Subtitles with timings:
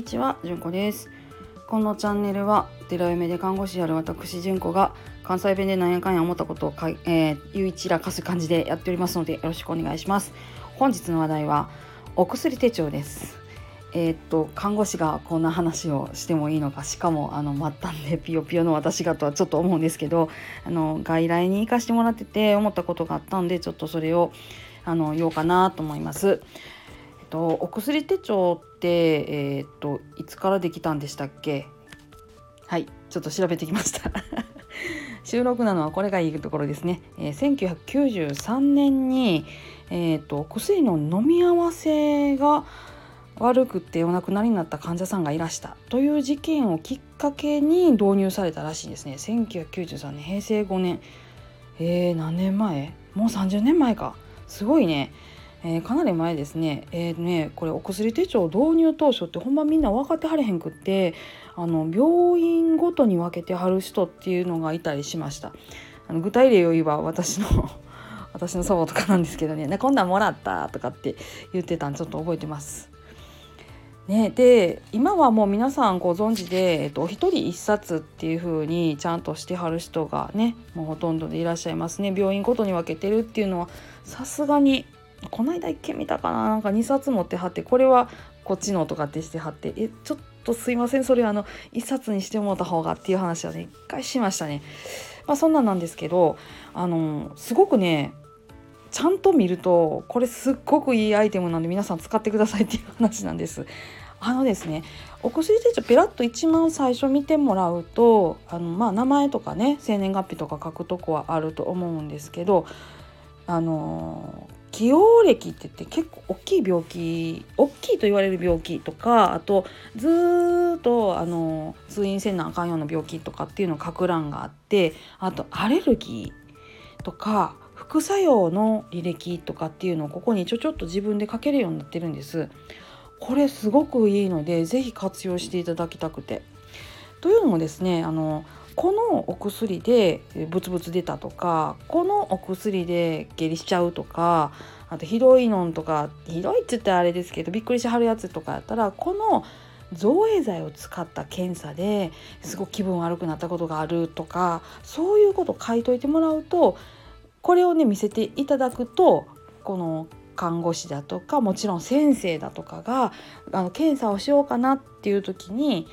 [0.00, 1.10] にちは、じゅんこです。
[1.66, 10.32] このチャンネルは寺嫁で看護師である私じゅんこが関西弁で何やかんや思ったことをかい、えー、言い散らかす感じでやっておりますのでよろしくお願いします。
[10.76, 11.68] 本日の話題は
[12.16, 13.36] お薬手帳です。
[13.92, 20.30] えーっと看護師がこんな話をしてもいいのかしかもあの末端でピヨピヨの私がとはちょっと思うんですけど
[20.64, 24.32] あの外来に行かしてもらってて思ったことがあったんでちょっとそれを
[24.86, 26.40] あの言おうかなと思います。
[27.20, 31.66] えっと、お薬手帳って、えーっといつからできたんでしたっけ？
[32.66, 34.10] はいちょっと調べてきました。
[35.24, 39.44] 収録なのはこれがいいところですね、えー1993年に、
[39.90, 42.64] えーっと薬の飲み合わせが
[43.38, 45.76] 悪くってお亡くなりになった患者さんがいらした。
[45.88, 49.14] という事件をきっかけに導入されたらしいですね。
[49.14, 51.00] 1993年平成5年。
[51.78, 52.92] えー、何年前？
[53.14, 54.14] もう30年前か。
[54.46, 55.12] すごいね、
[55.62, 56.86] えーかなり前ですね。
[56.92, 61.14] えーねこれお薬手帳導入当初ってほんまみんな分かってはれへんくって
[61.56, 65.52] あの病院ごとに分けてはる人っていうのがいたりしました。
[66.08, 67.46] あの具体例を言えば私の
[68.32, 71.16] 私の祖母とかなんですけどね「こんなんもらった」とかって
[71.52, 72.90] 言ってたんちょっと覚えてます。
[74.08, 82.12] ね、で今はもう皆さんご存知で、えっと、お一人一冊っていう風にちゃんとしてはる人がねもうほとんどでいらっしゃいますね。
[82.16, 83.68] 病院ごとに分けてるっていうのは
[84.02, 84.84] さすがに
[85.30, 88.08] この間一件見たかななんか2冊持ってはってこれは
[88.44, 94.62] こっちのとかってしてはってえちょっとすいませんそれあの1冊にしてもらった方がっていう話はね一回しましたね。
[95.26, 96.36] まあ、そんなんなんですけど
[96.74, 98.12] あのすごくね
[98.90, 103.66] ちゃんと見るとこれすっごくいいアイテムなんで皆さん使ってくださいっていう話なんです。
[104.22, 104.82] あのですね
[105.22, 112.66] お薬手帳ペラッと一番最初見てもらうとあの、まあ、名前とかね生年月日とか書くとこはあると思うんですけど
[113.46, 132.48] あの既往歴って言って結構大きい病気大きいと言われる病気とかあとずーっとあの通院せんなあかんような病気とかっていうのを書く欄があってあとアレルギーとか副作用の履歴とかっていうのをここにちょちょっと自分で書けるようになってるんです。
[133.18, 136.42] これすごくいいので是非活用していただきたくて。
[137.20, 138.44] というのもですねあの
[138.80, 144.52] このお薬でブツブツ出たとかこのお薬で下痢しちゃうとか
[144.88, 149.44] あとひどいのんとかひどいっつってあれですけどびっくりしはるやつとかやったらこの
[149.92, 152.10] 造影剤を使った検査で
[152.40, 156.78] すごく気分悪くなったことがあるとかそういうこと書いといてもらうと
[157.42, 159.26] これをね見せていただくと
[159.62, 163.12] この看護師だとかもちろん先生だとかが
[163.52, 165.86] あの検査をしようかなっていう時に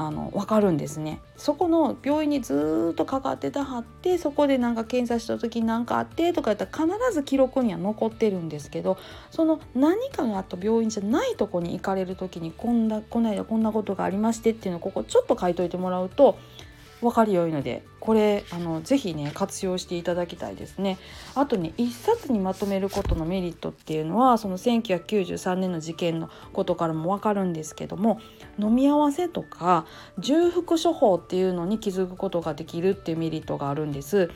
[0.00, 1.20] あの分かるんですね。
[1.36, 8.96] そこの病院にずっとかかってたはってそこでなんか検査した時何かあってとかやったら必ず記録には残ってるんですけど
[9.30, 16.38] その何かがあった病院じゃないとこに行かれる時にこんなこの間こんなことがありましてっていうのをここちょっと書いといてもらうと
[17.00, 20.98] 分かりよいのでこれあのぜひね活用していただきたいですね。
[21.34, 28.20] あとね一冊にまとめることのメリットっていうのはその1993年の事件のことからも分かるんですけども
[28.58, 29.86] 飲み合わせとか
[30.18, 34.30] 重複処方っていうのに気づくことができるっていうメリットがあるんです。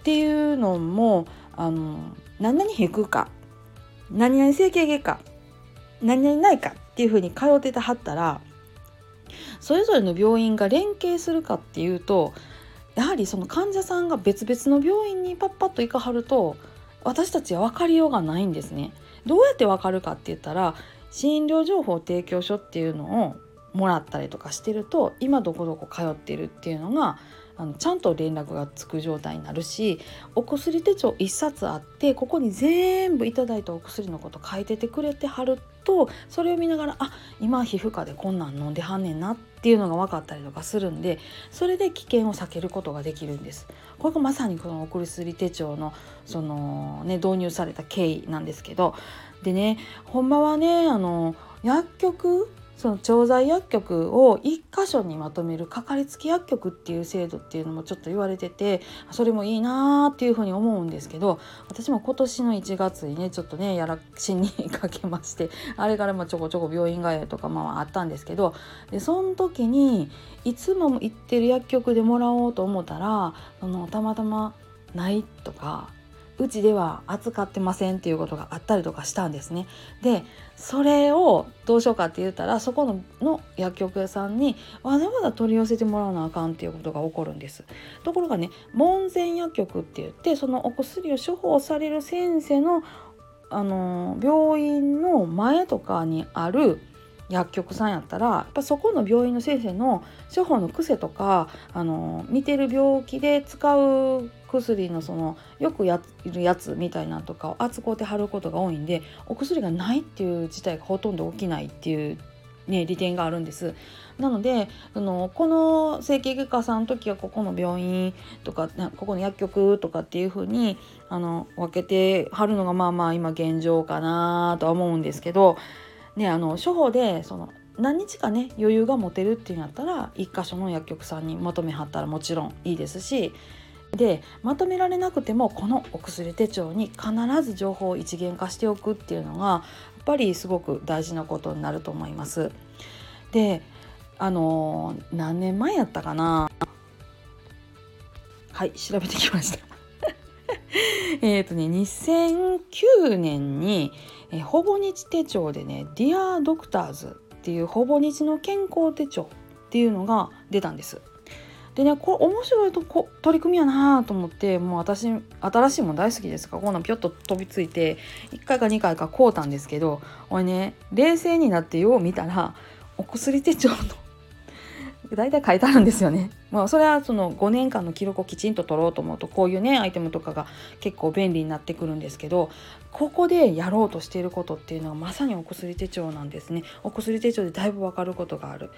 [0.00, 1.98] っていうのもあの
[2.38, 3.28] 何々引くか
[4.10, 5.20] 何々整形外科
[6.02, 8.40] 何々ないかっていうふうに通ってたはったら
[9.60, 12.32] それぞれの病院が連携するかっていうと
[12.94, 16.56] やはりその患者さんが別々の病院にパッパッと行かはると
[17.02, 18.92] 私たちは分かりようがないんですね。
[19.26, 20.74] どうやって分かるかって言ったら
[21.10, 23.36] 診療情報提供書っていうのを
[23.72, 27.18] もらったりとかしてると今どこどこ通ってるっていうのが
[27.56, 30.00] あのちゃんと連絡がつく状態になるし
[30.34, 41.18] お薬手帳1冊あってここに全部いただいたお薬のこと書いててくれてはるとそれを見ながらあ今皮膚科でこんなん飲んではんねんなっていうのが分かったりとかするんで
[41.50, 43.66] それで危険を避けることができるんです。
[43.98, 45.92] これがまさにこのお薬手帳の
[46.26, 48.94] その、ね、導入された経緯なんですけど
[49.42, 58.80] でねほんまはねあの薬局その調剤薬局を1箇所にまとめるかかりつけ薬局っていう制度っていうのもちょっと言われてて
[59.10, 61.38] それもいいなーっていうふうに思うんですけど
[61.68, 68.54] 私も今年の1月にねちょっとねやらしにかけましてあれからもちょこちょこ病院通いとかまああったんですけど
[68.90, 70.10] でその時に
[70.44, 74.54] いつも行ってる薬局でもらおうと思ったらそのたまたま
[74.94, 75.88] ないとか
[76.38, 79.66] うちでは扱ってませんっていうことがあったりとかしたんですね。
[80.02, 80.24] で
[80.56, 87.64] それをどうしようかって言ったらそこのの薬局屋さんにわざわざ取り寄せてもらわなあかんっていうことが起こるんです。
[88.02, 92.82] ところがね門前薬局って言ってそのお薬を処方される先生の
[93.50, 96.80] あの病院の前とかにある
[97.34, 100.04] 薬局さんやったらやっぱそこの病院の先生の
[100.34, 112.18] 処方の癖とかあの見てる病気で使う薬のそのよくやるやつみたいなとかを扱って貼ることが多いんでお薬がないっていう事態がほとんど起きないっていう
[112.66, 113.74] ね、利点があるんです。
[114.18, 118.14] なのであのこの整形外科さんの時はここの病院
[118.44, 120.78] とかここの薬局とかっていう風に
[121.10, 125.58] あに分けてはるのがまあまあ今現状かなとは思うんですけど、
[126.16, 133.32] ね、あの処方でその何日かね余裕が持てるっていうんやったら1箇所の薬局さんにまとめはったらもちろんいいですし
[133.92, 139.62] でまとめられなくてもこのお薬手帳に必ず情報を一元化しておくっていうのがや
[140.02, 142.52] っぱりすごく大事なことになると思います。
[143.32, 143.62] で
[144.18, 146.48] あの何年前やったかな？
[148.52, 149.73] はい調べてきました
[151.22, 153.92] えっとね2009年に
[154.30, 159.28] えほぼ日手帳でね「ディアドクターズっていうほぼ日の健康手帳
[159.66, 161.00] っていうのが出たんです。
[161.74, 165.08] でねこれ面白いとこ取り組みやなと思ってもう私
[165.40, 167.98] 新しいもの大好きですからこんなんぴょっと飛びついて
[168.30, 170.00] 1回か2回か買うたんですけど
[170.30, 172.54] 俺ね冷静になってよう見たら
[172.96, 173.76] お薬手帳の
[175.12, 176.30] 大体書いてあるんですよね。
[176.50, 180.46] まあ、それはその5年間の記録をきちんと取ろうと思うとこういうねアイテムとかが
[180.80, 182.50] 結構便利になってくるんですけど
[182.92, 186.62] ここでやろうとしていることっていうのはまさにお薬手帳なんですね。
[186.82, 188.70] お薬手帳でだいぶ分かることがある。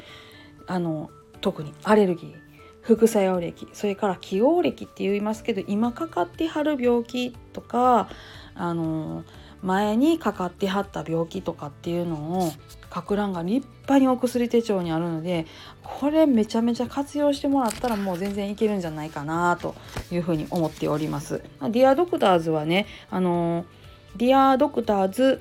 [0.67, 2.35] あの特にアレルギー
[2.81, 8.09] 副作用歴それから起用歴って言いますけど今かかってはる病気とか
[8.55, 9.25] あの
[9.63, 12.53] 前にかかってはった病気とかっていうのを
[12.95, 15.47] 書く欄が立派にお薬手帳にあるので
[15.83, 19.75] これめちゃめちゃ活用してもらったらもう全然いけるんじゃないかなと
[20.11, 21.43] いうふうに思っております。
[21.61, 23.65] ディアドクターズはねあの
[24.17, 25.41] ディアドクターズ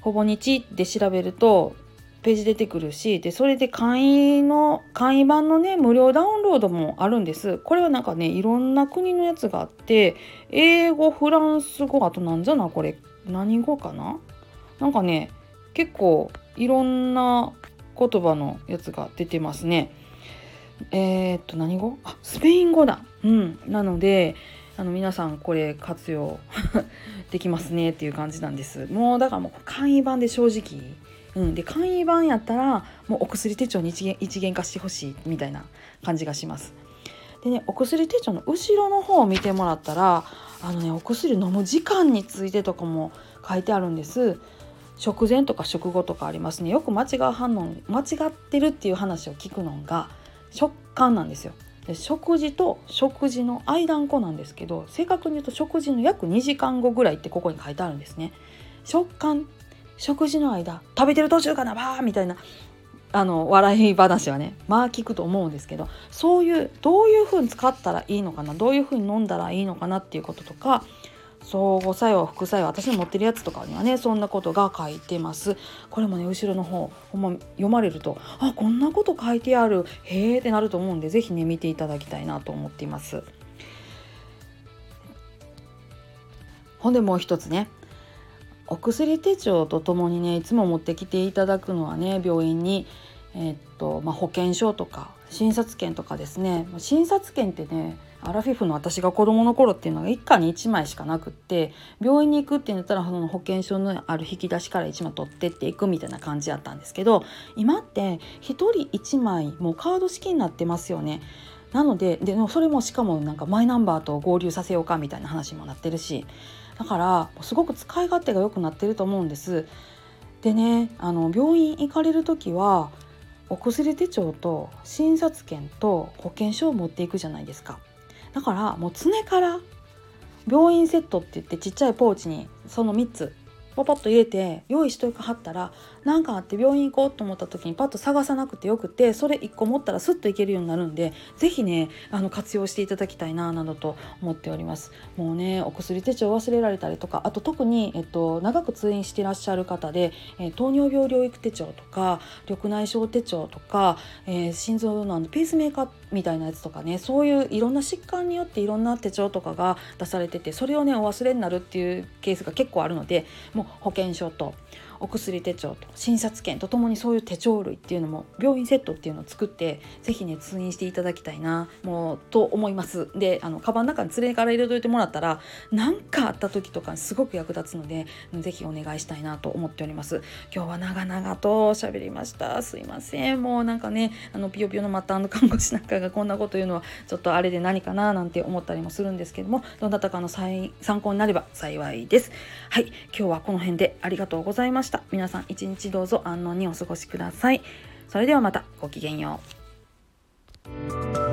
[0.00, 1.74] ほぼ日で調べると
[2.22, 7.58] ページ出てくるしでそれで簡易の簡易版のね無料ダウンロードもあるんです。
[7.58, 10.16] これはなんかねいろんな国のやつがあって
[10.50, 14.18] 英語フランス語あとなんじゃなこれ何語かな？
[14.80, 15.30] なんかね
[15.72, 17.52] 結構いろんな
[17.98, 19.90] 言葉のやつが出てますね。
[20.90, 21.98] えー、っと何語？
[22.04, 23.00] あスペイン語だ。
[23.24, 23.58] うん。
[23.66, 24.34] なので
[24.76, 26.38] あの皆さんこれ活用
[27.30, 28.86] できますねっていう感じなんです。
[28.90, 30.82] もうだからもう簡易版で正直
[31.36, 35.64] うん、で簡易版やったらもうお薬手帳に一元一元化してほしいみたいな
[36.04, 36.72] 感じがします。
[37.44, 40.24] でねお薬手帳の後ろの方を見てもらったら
[40.62, 43.12] あのねお薬飲む時間についてとかも
[43.48, 44.38] 書いてあるんです。
[44.96, 50.10] 食前とか食後とかありますねよく間違う反応間違ってるっていう話を聞くのが
[50.50, 51.54] 食感なんですよ。
[51.86, 58.32] で食事と食事の間んこなんですけど正確に言うと食事の約2時間後ぐらいってここに書いてあるんですね。
[58.84, 59.46] 食感
[60.00, 62.36] 食事の間食べてる途中かなばーみたいな
[63.12, 70.84] あの笑い話はねまあ聞くと思うんですけどそういうどういうふうに使ったらいいのかなどういうふうに飲んだらいいのかなっていうこととか
[71.42, 75.56] 相互作用副作用私の持ってるやつとかにはねそんなことが書いてます。
[75.90, 83.22] これもね後ろの方ほんま読まれるとあこんなこと書いてあるへえってなると思うんで是非ね見ていただきたいなと思っています。
[86.78, 87.68] ほんでもう一つね
[88.70, 92.86] お薬手帳とともにねいつも持ってきていただくのはね病院に、
[93.34, 107.24] えー、っとまあ、保険証とか診察券とかですね診察券ってねアラフィフの私が子供の頃っていうのが一家に1枚しかなくって病院に行くって言ったらその保険証のある引き出しから1枚取ってっていくみたいな感じやったんですけど
[107.56, 111.22] 今って1人1枚もうカード式になってますよね。
[111.72, 116.26] なのででそれもしかもなんかマイナンバーと合流させようかみたいな話もなってるし
[116.80, 119.68] だからすごく使い勝手が良くなってると思うんです。
[120.40, 122.88] でねあの病院行かれる時は
[123.50, 127.78] お薬手帳と診察券と保険証を持っていくじゃないですか。
[128.32, 129.60] だからもう常から
[130.46, 133.34] 病院セットって言ってちっちゃいポーチにその3つ
[133.76, 135.72] ポポッと入れて用意しとかはったら
[136.04, 144.92] 何かあって病院行こうと思った時にパッと探さなくてよくてそれ1個持ったらスッといけるようになるんで是非ねあの活用していただきたいななどと思っております。
[145.16, 164.54] もうねお薬手帳忘れられたりとかあと特に、えっと、長く通院していらっしゃる方で、えー、糖尿病療育手帳とか緑内障手帳とか、えー、心臓のあのペースメーカーみたいなやつとかねそういういろんな疾患によっていろんな手帳とかが出されててそれをねお忘れになるっていうケースが結構あるのでもう保険証と
[165.00, 173.08] お薬手帳と診察券とともにそういう手帳類っていうのも病院セットっていうのを作って是非ね通院していただきたいなもうと思います。
[173.14, 175.40] であのカバンの中に連れから入れといてもらったら
[175.72, 180.22] 何かあった時とかすごく役立つので是非お願いしたいなと思っております。
[180.54, 182.62] 今日は長々と喋りました。
[182.62, 183.42] すいません。
[183.42, 192.30] もうなんかねあのピヨピヨの末端の看護師なんかがこんなこと言うのはちょっとあれで何かななんて思ったりもするんですけどもどなたかの参考になれば幸いです。
[192.68, 192.86] はい。
[193.16, 195.02] 今日はこの辺でありがとうございましした。
[195.12, 197.62] 皆さん一日どうぞ安穏にお過ごしください。
[198.08, 199.40] それではまたごきげんよ
[201.26, 201.29] う。